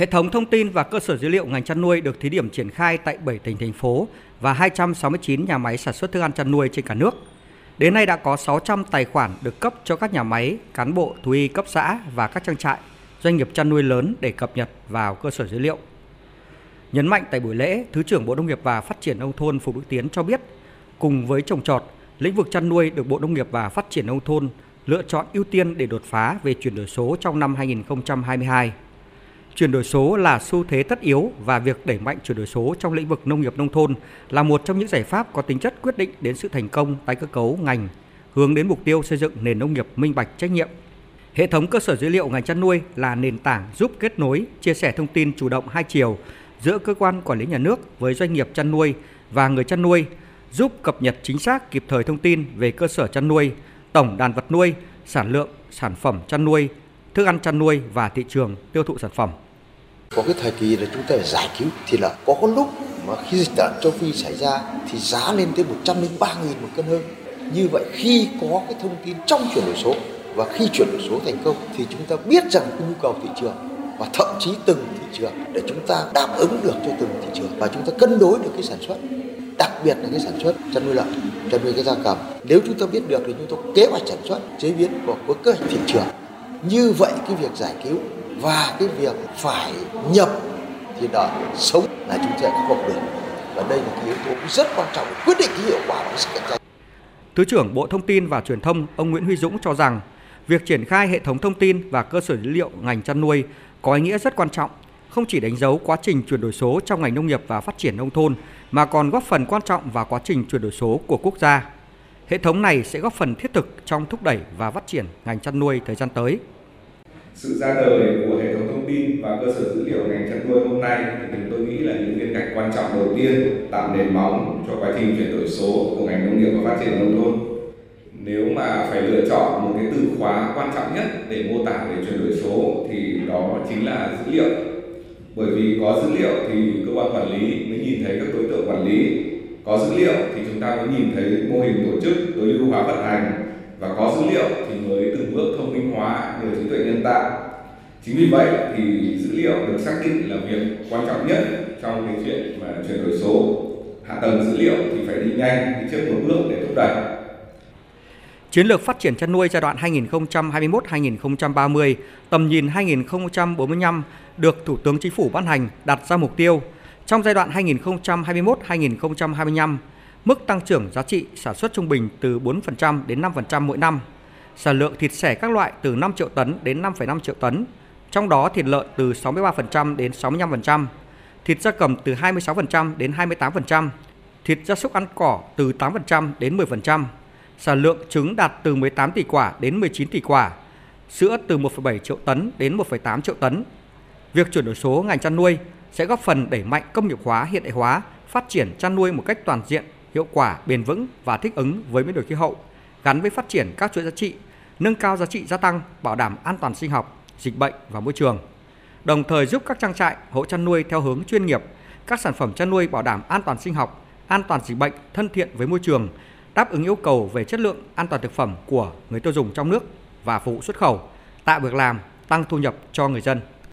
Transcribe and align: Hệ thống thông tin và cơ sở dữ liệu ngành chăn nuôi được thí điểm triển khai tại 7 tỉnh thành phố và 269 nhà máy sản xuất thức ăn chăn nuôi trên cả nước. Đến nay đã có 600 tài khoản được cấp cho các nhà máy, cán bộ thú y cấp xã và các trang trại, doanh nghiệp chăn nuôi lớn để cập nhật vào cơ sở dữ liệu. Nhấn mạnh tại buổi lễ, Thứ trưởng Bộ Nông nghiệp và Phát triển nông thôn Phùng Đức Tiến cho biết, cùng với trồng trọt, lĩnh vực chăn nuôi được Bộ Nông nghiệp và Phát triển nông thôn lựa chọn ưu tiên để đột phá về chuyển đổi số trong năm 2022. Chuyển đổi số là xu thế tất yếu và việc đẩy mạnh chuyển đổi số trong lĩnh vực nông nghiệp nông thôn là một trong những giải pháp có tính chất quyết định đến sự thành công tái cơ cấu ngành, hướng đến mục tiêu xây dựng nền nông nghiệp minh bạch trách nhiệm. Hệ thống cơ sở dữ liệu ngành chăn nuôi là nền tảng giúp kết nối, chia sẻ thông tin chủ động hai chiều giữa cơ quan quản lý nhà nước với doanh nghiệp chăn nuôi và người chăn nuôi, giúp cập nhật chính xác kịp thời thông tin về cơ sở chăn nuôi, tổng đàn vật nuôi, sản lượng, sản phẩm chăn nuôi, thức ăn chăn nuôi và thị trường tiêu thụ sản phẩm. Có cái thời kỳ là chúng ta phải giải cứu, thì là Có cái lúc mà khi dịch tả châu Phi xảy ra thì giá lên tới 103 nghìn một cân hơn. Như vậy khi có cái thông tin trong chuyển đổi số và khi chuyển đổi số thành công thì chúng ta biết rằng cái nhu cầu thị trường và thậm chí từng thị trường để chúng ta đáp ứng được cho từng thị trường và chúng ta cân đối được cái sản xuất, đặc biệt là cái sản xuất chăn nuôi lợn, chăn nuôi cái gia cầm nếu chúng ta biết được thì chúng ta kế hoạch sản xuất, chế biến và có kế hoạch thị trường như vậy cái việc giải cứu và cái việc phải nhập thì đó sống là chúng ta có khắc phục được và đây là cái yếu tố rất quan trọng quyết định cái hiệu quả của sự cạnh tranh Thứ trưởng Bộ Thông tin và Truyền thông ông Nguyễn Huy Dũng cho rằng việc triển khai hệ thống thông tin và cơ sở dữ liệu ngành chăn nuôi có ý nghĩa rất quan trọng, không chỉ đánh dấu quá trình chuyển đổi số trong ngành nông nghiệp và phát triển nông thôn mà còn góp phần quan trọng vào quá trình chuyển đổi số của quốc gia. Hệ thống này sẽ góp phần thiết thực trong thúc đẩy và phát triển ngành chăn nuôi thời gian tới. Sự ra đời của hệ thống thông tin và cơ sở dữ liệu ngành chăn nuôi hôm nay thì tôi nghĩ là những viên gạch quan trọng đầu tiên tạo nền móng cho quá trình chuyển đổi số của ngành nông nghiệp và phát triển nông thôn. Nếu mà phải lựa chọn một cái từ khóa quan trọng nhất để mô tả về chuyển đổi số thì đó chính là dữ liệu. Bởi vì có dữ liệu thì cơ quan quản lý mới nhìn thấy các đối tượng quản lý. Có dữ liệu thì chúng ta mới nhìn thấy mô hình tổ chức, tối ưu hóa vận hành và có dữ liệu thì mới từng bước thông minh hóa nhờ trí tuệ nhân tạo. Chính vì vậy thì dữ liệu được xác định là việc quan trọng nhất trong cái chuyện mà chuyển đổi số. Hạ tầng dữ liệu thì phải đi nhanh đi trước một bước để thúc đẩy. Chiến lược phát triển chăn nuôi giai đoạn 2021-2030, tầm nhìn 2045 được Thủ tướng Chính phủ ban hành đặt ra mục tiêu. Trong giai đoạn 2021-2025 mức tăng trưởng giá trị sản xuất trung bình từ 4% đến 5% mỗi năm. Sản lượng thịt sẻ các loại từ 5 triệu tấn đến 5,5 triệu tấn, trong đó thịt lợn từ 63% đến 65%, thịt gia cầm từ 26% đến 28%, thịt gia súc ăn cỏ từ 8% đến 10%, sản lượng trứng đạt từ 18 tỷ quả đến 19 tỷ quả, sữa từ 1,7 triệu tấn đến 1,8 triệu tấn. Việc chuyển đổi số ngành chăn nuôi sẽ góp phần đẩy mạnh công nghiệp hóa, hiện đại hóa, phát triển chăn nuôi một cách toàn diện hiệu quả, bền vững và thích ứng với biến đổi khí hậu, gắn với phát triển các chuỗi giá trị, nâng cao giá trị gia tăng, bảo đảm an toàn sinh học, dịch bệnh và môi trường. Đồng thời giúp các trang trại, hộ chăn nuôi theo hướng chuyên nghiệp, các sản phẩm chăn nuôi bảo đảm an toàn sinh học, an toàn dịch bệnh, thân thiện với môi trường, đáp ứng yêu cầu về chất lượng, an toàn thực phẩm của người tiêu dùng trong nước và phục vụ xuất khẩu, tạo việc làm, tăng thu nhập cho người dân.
Hệ 0.00 0.06
thống 0.06 0.30
thông 0.30 0.46
tin 0.46 0.70
và 0.70 0.82
cơ 0.82 1.00
sở 1.00 1.16
dữ 1.16 1.28
liệu 1.28 1.46
ngành 1.46 1.64
chăn 1.64 1.80
nuôi 1.80 2.00
được 2.00 2.20
thí 2.20 2.28
điểm 2.28 2.50
triển 2.50 2.70
khai 2.70 2.98
tại 2.98 3.18
7 3.24 3.38
tỉnh 3.38 3.56
thành 3.56 3.72
phố 3.72 4.08
và 4.40 4.52
269 4.52 5.44
nhà 5.44 5.58
máy 5.58 5.76
sản 5.76 5.94
xuất 5.94 6.12
thức 6.12 6.20
ăn 6.20 6.32
chăn 6.32 6.50
nuôi 6.50 6.68
trên 6.72 6.84
cả 6.84 6.94
nước. 6.94 7.14
Đến 7.78 7.94
nay 7.94 8.06
đã 8.06 8.16
có 8.16 8.36
600 8.36 8.84
tài 8.90 9.04
khoản 9.04 9.30
được 9.42 9.60
cấp 9.60 9.74
cho 9.84 9.96
các 9.96 10.12
nhà 10.12 10.22
máy, 10.22 10.56
cán 10.74 10.94
bộ 10.94 11.14
thú 11.22 11.30
y 11.30 11.48
cấp 11.48 11.64
xã 11.68 11.98
và 12.14 12.26
các 12.26 12.44
trang 12.44 12.56
trại, 12.56 12.78
doanh 13.22 13.36
nghiệp 13.36 13.48
chăn 13.52 13.68
nuôi 13.68 13.82
lớn 13.82 14.14
để 14.20 14.32
cập 14.32 14.56
nhật 14.56 14.70
vào 14.88 15.14
cơ 15.14 15.30
sở 15.30 15.46
dữ 15.46 15.58
liệu. 15.58 15.78
Nhấn 16.92 17.06
mạnh 17.06 17.24
tại 17.30 17.40
buổi 17.40 17.54
lễ, 17.54 17.84
Thứ 17.92 18.02
trưởng 18.02 18.26
Bộ 18.26 18.34
Nông 18.34 18.46
nghiệp 18.46 18.60
và 18.62 18.80
Phát 18.80 19.00
triển 19.00 19.18
nông 19.18 19.32
thôn 19.32 19.58
Phùng 19.58 19.74
Đức 19.74 19.84
Tiến 19.88 20.08
cho 20.08 20.22
biết, 20.22 20.40
cùng 20.98 21.26
với 21.26 21.42
trồng 21.42 21.62
trọt, 21.62 21.84
lĩnh 22.18 22.34
vực 22.34 22.48
chăn 22.50 22.68
nuôi 22.68 22.90
được 22.90 23.08
Bộ 23.08 23.18
Nông 23.18 23.34
nghiệp 23.34 23.46
và 23.50 23.68
Phát 23.68 23.86
triển 23.90 24.06
nông 24.06 24.20
thôn 24.20 24.48
lựa 24.86 25.02
chọn 25.02 25.26
ưu 25.32 25.44
tiên 25.44 25.76
để 25.76 25.86
đột 25.86 26.02
phá 26.04 26.38
về 26.42 26.54
chuyển 26.54 26.74
đổi 26.74 26.86
số 26.86 27.16
trong 27.20 27.38
năm 27.38 27.54
2022. 27.54 28.72
Chuyển 29.60 29.72
đổi 29.72 29.84
số 29.84 30.16
là 30.16 30.38
xu 30.38 30.64
thế 30.64 30.82
tất 30.82 31.00
yếu 31.00 31.32
và 31.44 31.58
việc 31.58 31.86
đẩy 31.86 31.98
mạnh 31.98 32.18
chuyển 32.24 32.36
đổi 32.36 32.46
số 32.46 32.74
trong 32.78 32.92
lĩnh 32.92 33.08
vực 33.08 33.26
nông 33.26 33.40
nghiệp 33.40 33.54
nông 33.56 33.68
thôn 33.68 33.94
là 34.30 34.42
một 34.42 34.62
trong 34.64 34.78
những 34.78 34.88
giải 34.88 35.02
pháp 35.02 35.32
có 35.32 35.42
tính 35.42 35.58
chất 35.58 35.74
quyết 35.82 35.98
định 35.98 36.10
đến 36.20 36.36
sự 36.36 36.48
thành 36.48 36.68
công 36.68 36.96
tái 37.06 37.16
cơ 37.16 37.26
cấu 37.26 37.58
ngành, 37.62 37.88
hướng 38.34 38.54
đến 38.54 38.68
mục 38.68 38.78
tiêu 38.84 39.02
xây 39.02 39.18
dựng 39.18 39.32
nền 39.42 39.58
nông 39.58 39.72
nghiệp 39.72 39.86
minh 39.96 40.14
bạch 40.14 40.28
trách 40.38 40.50
nhiệm. 40.50 40.68
Hệ 41.34 41.46
thống 41.46 41.66
cơ 41.66 41.80
sở 41.80 41.96
dữ 41.96 42.08
liệu 42.08 42.28
ngành 42.28 42.42
chăn 42.42 42.60
nuôi 42.60 42.80
là 42.96 43.14
nền 43.14 43.38
tảng 43.38 43.68
giúp 43.76 43.92
kết 44.00 44.18
nối, 44.18 44.44
chia 44.60 44.74
sẻ 44.74 44.92
thông 44.92 45.06
tin 45.06 45.32
chủ 45.36 45.48
động 45.48 45.68
hai 45.68 45.84
chiều 45.84 46.18
giữa 46.60 46.78
cơ 46.78 46.94
quan 46.94 47.22
quản 47.22 47.38
lý 47.38 47.46
nhà 47.46 47.58
nước 47.58 48.00
với 48.00 48.14
doanh 48.14 48.32
nghiệp 48.32 48.48
chăn 48.54 48.70
nuôi 48.70 48.94
và 49.30 49.48
người 49.48 49.64
chăn 49.64 49.82
nuôi, 49.82 50.06
giúp 50.52 50.72
cập 50.82 51.02
nhật 51.02 51.16
chính 51.22 51.38
xác 51.38 51.70
kịp 51.70 51.84
thời 51.88 52.04
thông 52.04 52.18
tin 52.18 52.44
về 52.56 52.70
cơ 52.70 52.88
sở 52.88 53.06
chăn 53.06 53.28
nuôi, 53.28 53.52
tổng 53.92 54.16
đàn 54.16 54.32
vật 54.32 54.52
nuôi, 54.52 54.74
sản 55.06 55.32
lượng, 55.32 55.48
sản 55.70 55.94
phẩm 55.94 56.20
chăn 56.28 56.44
nuôi, 56.44 56.68
thức 57.14 57.24
ăn 57.24 57.40
chăn 57.40 57.58
nuôi 57.58 57.80
và 57.94 58.08
thị 58.08 58.24
trường 58.28 58.56
tiêu 58.72 58.82
thụ 58.82 58.98
sản 58.98 59.10
phẩm. 59.14 59.30
Có 60.16 60.22
cái 60.22 60.34
thời 60.42 60.50
kỳ 60.50 60.76
là 60.76 60.86
chúng 60.92 61.02
ta 61.02 61.08
phải 61.08 61.24
giải 61.24 61.48
cứu, 61.58 61.68
thì 61.88 61.98
là 61.98 62.14
Có 62.26 62.34
cái 62.40 62.50
lúc 62.56 62.68
mà 63.06 63.14
khi 63.28 63.38
dịch 63.38 63.56
tả 63.56 63.70
châu 63.82 63.92
Phi 63.92 64.12
xảy 64.12 64.34
ra 64.34 64.60
thì 64.90 64.98
giá 64.98 65.32
lên 65.32 65.48
tới 65.56 65.64
103 65.64 66.34
nghìn 66.42 66.52
một 66.62 66.68
cân 66.76 66.86
hơn. 66.86 67.02
Như 67.54 67.68
vậy 67.72 67.84
khi 67.92 68.28
có 68.40 68.60
cái 68.66 68.74
thông 68.82 68.96
tin 69.04 69.16
trong 69.26 69.48
chuyển 69.54 69.64
đổi 69.66 69.76
số 69.84 69.94
và 70.34 70.46
khi 70.52 70.68
chuyển 70.72 70.88
đổi 70.92 71.00
số 71.08 71.20
thành 71.24 71.36
công 71.44 71.56
thì 71.76 71.86
chúng 71.90 72.04
ta 72.08 72.16
biết 72.26 72.44
rằng 72.50 72.62
cái 72.70 72.88
nhu 72.88 72.94
cầu 73.02 73.14
thị 73.22 73.28
trường 73.40 73.54
và 73.98 74.06
thậm 74.12 74.26
chí 74.40 74.50
từng 74.64 74.84
thị 74.94 75.06
trường 75.12 75.32
để 75.52 75.60
chúng 75.68 75.86
ta 75.86 76.04
đáp 76.14 76.28
ứng 76.36 76.60
được 76.62 76.74
cho 76.86 76.92
từng 77.00 77.10
thị 77.22 77.28
trường 77.34 77.50
và 77.58 77.68
chúng 77.68 77.82
ta 77.82 77.92
cân 77.98 78.18
đối 78.18 78.38
được 78.38 78.50
cái 78.54 78.62
sản 78.62 78.78
xuất, 78.86 78.96
đặc 79.58 79.70
biệt 79.84 79.96
là 80.02 80.08
cái 80.10 80.20
sản 80.20 80.40
xuất 80.42 80.54
chăn 80.74 80.84
nuôi 80.84 80.94
lợn, 80.94 81.06
chăn 81.52 81.60
nuôi 81.64 81.72
cái 81.72 81.84
gia 81.84 81.94
cầm 82.04 82.18
nếu 82.44 82.60
chúng 82.66 82.78
ta 82.78 82.86
biết 82.86 83.02
được 83.08 83.22
thì 83.26 83.34
chúng 83.38 83.56
ta 83.56 83.70
kế 83.74 83.86
hoạch 83.90 84.02
sản 84.06 84.18
xuất, 84.28 84.38
chế 84.58 84.72
biến 84.72 84.90
và 85.06 85.14
có 85.28 85.34
kế 85.34 85.52
hoạch 85.52 85.70
thị 85.70 85.78
trường 85.86 86.06
như 86.62 86.92
vậy 86.98 87.12
cái 87.26 87.36
việc 87.36 87.50
giải 87.56 87.74
cứu 87.84 87.98
và 88.36 88.76
cái 88.78 88.88
việc 88.88 89.16
phải 89.36 89.72
nhập 90.12 90.28
thì 91.00 91.08
đó 91.12 91.30
sống 91.54 91.86
là 92.06 92.16
chúng 92.16 92.42
ta 92.42 92.48
có 92.48 92.50
khắc 92.50 92.68
phục 92.68 92.88
được 92.88 93.00
và 93.54 93.62
đây 93.68 93.78
là 93.78 93.88
cái 93.96 94.04
yếu 94.04 94.14
tố 94.26 94.32
rất 94.48 94.66
quan 94.76 94.88
trọng 94.94 95.06
quyết 95.26 95.38
định 95.38 95.50
cái 95.56 95.66
hiệu 95.66 95.80
quả 95.88 96.04
của 96.10 96.16
sự 96.16 96.28
cạnh 96.34 96.42
tranh 96.50 96.60
Thứ 97.36 97.44
trưởng 97.44 97.74
Bộ 97.74 97.86
Thông 97.86 98.02
tin 98.02 98.26
và 98.26 98.40
Truyền 98.40 98.60
thông 98.60 98.86
ông 98.96 99.10
Nguyễn 99.10 99.24
Huy 99.24 99.36
Dũng 99.36 99.58
cho 99.58 99.74
rằng 99.74 100.00
việc 100.48 100.66
triển 100.66 100.84
khai 100.84 101.08
hệ 101.08 101.18
thống 101.18 101.38
thông 101.38 101.54
tin 101.54 101.90
và 101.90 102.02
cơ 102.02 102.20
sở 102.20 102.36
dữ 102.36 102.50
liệu 102.50 102.70
ngành 102.82 103.02
chăn 103.02 103.20
nuôi 103.20 103.44
có 103.82 103.94
ý 103.94 104.00
nghĩa 104.00 104.18
rất 104.18 104.36
quan 104.36 104.50
trọng, 104.50 104.70
không 105.10 105.26
chỉ 105.26 105.40
đánh 105.40 105.56
dấu 105.56 105.80
quá 105.84 105.96
trình 106.02 106.22
chuyển 106.22 106.40
đổi 106.40 106.52
số 106.52 106.80
trong 106.84 107.02
ngành 107.02 107.14
nông 107.14 107.26
nghiệp 107.26 107.42
và 107.46 107.60
phát 107.60 107.78
triển 107.78 107.96
nông 107.96 108.10
thôn 108.10 108.34
mà 108.70 108.84
còn 108.84 109.10
góp 109.10 109.22
phần 109.22 109.46
quan 109.46 109.62
trọng 109.62 109.90
vào 109.90 110.04
quá 110.04 110.20
trình 110.24 110.44
chuyển 110.44 110.62
đổi 110.62 110.72
số 110.72 111.00
của 111.06 111.16
quốc 111.16 111.38
gia. 111.38 111.70
Hệ 112.26 112.38
thống 112.38 112.62
này 112.62 112.84
sẽ 112.84 112.98
góp 112.98 113.14
phần 113.14 113.34
thiết 113.34 113.52
thực 113.52 113.76
trong 113.84 114.06
thúc 114.06 114.22
đẩy 114.22 114.38
và 114.58 114.70
phát 114.70 114.86
triển 114.86 115.06
ngành 115.24 115.40
chăn 115.40 115.58
nuôi 115.58 115.80
thời 115.86 115.96
gian 115.96 116.08
tới. 116.08 116.38
Sự 117.34 117.54
ra 117.54 117.74
đời 117.74 118.16
của 118.28 118.36
hệ 118.36 118.54
thống 118.54 118.68
thông 118.68 118.84
tin 118.86 119.22
và 119.22 119.38
cơ 119.40 119.52
sở 119.52 119.74
dữ 119.74 119.84
liệu 119.84 119.98
ngành 120.08 120.28
chăn 120.30 120.40
nuôi 120.48 120.60
hôm 120.68 120.80
nay 120.80 121.04
thì 121.32 121.38
tôi 121.50 121.60
nghĩ 121.60 121.78
là 121.78 121.92
những 121.92 122.18
viên 122.18 122.32
gạch 122.32 122.48
quan 122.54 122.72
trọng 122.74 122.84
đầu 122.94 123.14
tiên 123.16 123.66
tạo 123.70 123.96
nền 123.96 124.14
móng 124.14 124.64
cho 124.68 124.74
quá 124.80 124.92
trình 124.98 125.16
chuyển 125.16 125.36
đổi 125.36 125.48
số 125.48 125.94
của 125.98 126.06
ngành 126.06 126.26
nông 126.26 126.40
nghiệp 126.40 126.50
và 126.54 126.70
phát 126.70 126.84
triển 126.84 126.98
nông 126.98 127.22
thôn. 127.22 127.34
Nếu 128.24 128.46
mà 128.54 128.86
phải 128.90 129.02
lựa 129.02 129.28
chọn 129.28 129.62
một 129.62 129.70
cái 129.76 129.86
từ 129.96 130.02
khóa 130.18 130.52
quan 130.56 130.70
trọng 130.74 130.94
nhất 130.94 131.04
để 131.30 131.44
mô 131.50 131.64
tả 131.64 131.86
về 131.90 132.04
chuyển 132.04 132.20
đổi 132.20 132.32
số 132.32 132.86
thì 132.90 133.20
đó 133.28 133.58
chính 133.68 133.86
là 133.86 134.18
dữ 134.18 134.32
liệu. 134.32 134.50
Bởi 135.36 135.46
vì 135.50 135.78
có 135.80 136.02
dữ 136.02 136.18
liệu 136.18 136.32
thì 136.48 136.72
cơ 136.86 136.92
quan 136.94 137.14
quản 137.14 137.32
lý 137.32 137.64
mới 137.68 137.78
nhìn 137.78 138.04
thấy 138.04 138.18
các 138.18 138.28
đối 138.32 138.42
tượng 138.42 138.68
quản 138.68 138.86
lý. 138.86 139.24
Có 139.64 139.78
dữ 139.78 139.96
liệu 139.96 140.12
thì 140.34 140.40
chúng 140.52 140.60
ta 140.60 140.76
mới 140.76 140.86
nhìn 140.88 141.10
thấy 141.14 141.24
mô 141.50 141.60
hình 141.60 141.86
tổ 141.86 142.00
chức, 142.00 142.16
tối 142.36 142.52
ưu 142.52 142.66
hóa 142.66 142.82
vận 142.82 143.04
hành 143.04 143.32
và 143.80 143.94
có 143.96 144.16
dữ 144.16 144.30
liệu 144.30 144.48
thì 144.68 144.74
mới 144.88 145.14
từng 145.18 145.34
bước 145.34 145.54
thông 145.58 145.72
minh 145.72 145.92
hóa 145.92 146.34
nhờ 146.42 146.48
trí 146.54 146.68
tuệ 146.68 146.78
nhân 146.78 147.00
tạo. 147.04 147.30
Chính 148.04 148.16
vì 148.16 148.28
vậy 148.30 148.48
thì 148.76 148.82
dữ 149.18 149.36
liệu 149.36 149.66
được 149.66 149.78
xác 149.78 150.00
định 150.04 150.30
là 150.30 150.36
việc 150.36 150.76
quan 150.90 151.06
trọng 151.06 151.26
nhất 151.26 151.38
trong 151.82 152.06
cái 152.06 152.16
chuyện 152.24 152.60
mà 152.60 152.66
chuyển 152.88 153.02
đổi 153.02 153.18
số. 153.18 153.62
Hạ 154.06 154.18
tầng 154.22 154.44
dữ 154.44 154.58
liệu 154.58 154.74
thì 154.76 155.06
phải 155.06 155.16
đi 155.16 155.30
nhanh 155.36 155.74
đi 155.80 155.86
trước 155.90 156.12
một 156.12 156.20
bước 156.26 156.42
để 156.50 156.56
thúc 156.60 156.76
đẩy. 156.76 156.96
Chiến 158.50 158.66
lược 158.66 158.80
phát 158.80 158.98
triển 158.98 159.14
chăn 159.14 159.32
nuôi 159.32 159.48
giai 159.48 159.60
đoạn 159.60 159.76
2021-2030, 159.76 161.94
tầm 162.30 162.48
nhìn 162.48 162.68
2045 162.68 164.02
được 164.36 164.62
Thủ 164.66 164.76
tướng 164.76 164.98
Chính 164.98 165.12
phủ 165.12 165.30
ban 165.32 165.46
hành 165.46 165.68
đặt 165.84 166.00
ra 166.08 166.16
mục 166.16 166.36
tiêu. 166.36 166.62
Trong 167.06 167.22
giai 167.22 167.34
đoạn 167.34 167.50
2021-2025 167.50 169.76
mức 170.24 170.46
tăng 170.46 170.60
trưởng 170.60 170.90
giá 170.92 171.02
trị 171.02 171.26
sản 171.36 171.54
xuất 171.54 171.72
trung 171.72 171.88
bình 171.88 172.08
từ 172.20 172.38
4% 172.38 173.06
đến 173.06 173.22
5% 173.22 173.60
mỗi 173.60 173.78
năm. 173.78 174.00
Sản 174.56 174.78
lượng 174.78 174.94
thịt 174.98 175.12
sẻ 175.12 175.34
các 175.34 175.50
loại 175.50 175.72
từ 175.82 175.96
5 175.96 176.12
triệu 176.12 176.28
tấn 176.28 176.54
đến 176.62 176.82
5,5 176.82 177.20
triệu 177.20 177.34
tấn, 177.34 177.64
trong 178.10 178.28
đó 178.28 178.48
thịt 178.48 178.66
lợn 178.66 178.86
từ 178.96 179.12
63% 179.12 179.96
đến 179.96 180.12
65%, 180.12 180.86
thịt 181.44 181.62
gia 181.62 181.70
cầm 181.70 181.96
từ 182.04 182.14
26% 182.14 182.96
đến 182.96 183.12
28%, 183.12 183.88
thịt 184.44 184.58
gia 184.64 184.74
súc 184.74 184.92
ăn 184.92 185.06
cỏ 185.14 185.40
từ 185.56 185.72
8% 185.78 186.30
đến 186.38 186.56
10%, 186.56 187.04
sản 187.58 187.82
lượng 187.82 187.98
trứng 188.08 188.36
đạt 188.36 188.52
từ 188.62 188.74
18 188.74 189.12
tỷ 189.12 189.22
quả 189.22 189.52
đến 189.60 189.80
19 189.80 190.08
tỷ 190.08 190.20
quả, 190.20 190.50
sữa 191.10 191.36
từ 191.46 191.58
1,7 191.58 191.98
triệu 191.98 192.18
tấn 192.24 192.50
đến 192.58 192.76
1,8 192.76 193.20
triệu 193.20 193.34
tấn. 193.34 193.64
Việc 194.34 194.52
chuyển 194.52 194.64
đổi 194.64 194.74
số 194.74 195.04
ngành 195.06 195.18
chăn 195.18 195.36
nuôi 195.36 195.58
sẽ 195.92 196.06
góp 196.06 196.20
phần 196.20 196.50
đẩy 196.50 196.64
mạnh 196.64 196.82
công 196.92 197.08
nghiệp 197.08 197.18
hóa, 197.24 197.44
hiện 197.44 197.62
đại 197.62 197.72
hóa, 197.72 198.02
phát 198.28 198.44
triển 198.48 198.74
chăn 198.78 198.94
nuôi 198.94 199.12
một 199.12 199.22
cách 199.26 199.44
toàn 199.44 199.62
diện 199.66 199.84
hiệu 200.14 200.26
quả, 200.32 200.58
bền 200.66 200.82
vững 200.82 201.06
và 201.24 201.36
thích 201.36 201.54
ứng 201.54 201.82
với 201.90 202.04
biến 202.04 202.14
đổi 202.14 202.24
khí 202.24 202.34
hậu, 202.34 202.56
gắn 203.04 203.20
với 203.20 203.30
phát 203.30 203.48
triển 203.48 203.74
các 203.76 203.92
chuỗi 203.92 204.04
giá 204.04 204.10
trị, 204.10 204.34
nâng 204.78 204.94
cao 204.94 205.16
giá 205.16 205.26
trị 205.26 205.44
gia 205.46 205.56
tăng, 205.56 205.80
bảo 206.02 206.16
đảm 206.16 206.36
an 206.44 206.58
toàn 206.58 206.74
sinh 206.74 206.90
học, 206.90 207.24
dịch 207.38 207.58
bệnh 207.58 207.74
và 207.88 208.00
môi 208.00 208.12
trường. 208.12 208.38
Đồng 209.04 209.24
thời 209.24 209.46
giúp 209.46 209.62
các 209.66 209.78
trang 209.78 209.94
trại, 209.94 210.16
hộ 210.30 210.44
chăn 210.44 210.64
nuôi 210.64 210.84
theo 210.88 211.00
hướng 211.00 211.24
chuyên 211.24 211.46
nghiệp, 211.46 211.62
các 212.06 212.20
sản 212.20 212.34
phẩm 212.34 212.52
chăn 212.52 212.70
nuôi 212.70 212.86
bảo 212.86 213.02
đảm 213.02 213.22
an 213.28 213.42
toàn 213.42 213.60
sinh 213.60 213.74
học, 213.74 214.06
an 214.26 214.42
toàn 214.48 214.60
dịch 214.64 214.78
bệnh, 214.78 214.92
thân 215.14 215.28
thiện 215.28 215.48
với 215.54 215.66
môi 215.66 215.78
trường, 215.82 216.08
đáp 216.54 216.70
ứng 216.70 216.84
yêu 216.84 216.96
cầu 216.96 217.30
về 217.32 217.44
chất 217.44 217.60
lượng, 217.60 217.76
an 217.94 218.06
toàn 218.06 218.22
thực 218.22 218.32
phẩm 218.32 218.54
của 218.66 218.92
người 219.10 219.20
tiêu 219.20 219.32
dùng 219.32 219.50
trong 219.54 219.70
nước 219.70 219.84
và 220.24 220.38
phục 220.38 220.54
vụ 220.54 220.62
xuất 220.62 220.78
khẩu, 220.78 221.08
tạo 221.44 221.60
việc 221.60 221.74
làm, 221.74 222.00
tăng 222.28 222.44
thu 222.48 222.58
nhập 222.58 222.74
cho 222.92 223.08
người 223.08 223.20
dân. 223.20 223.40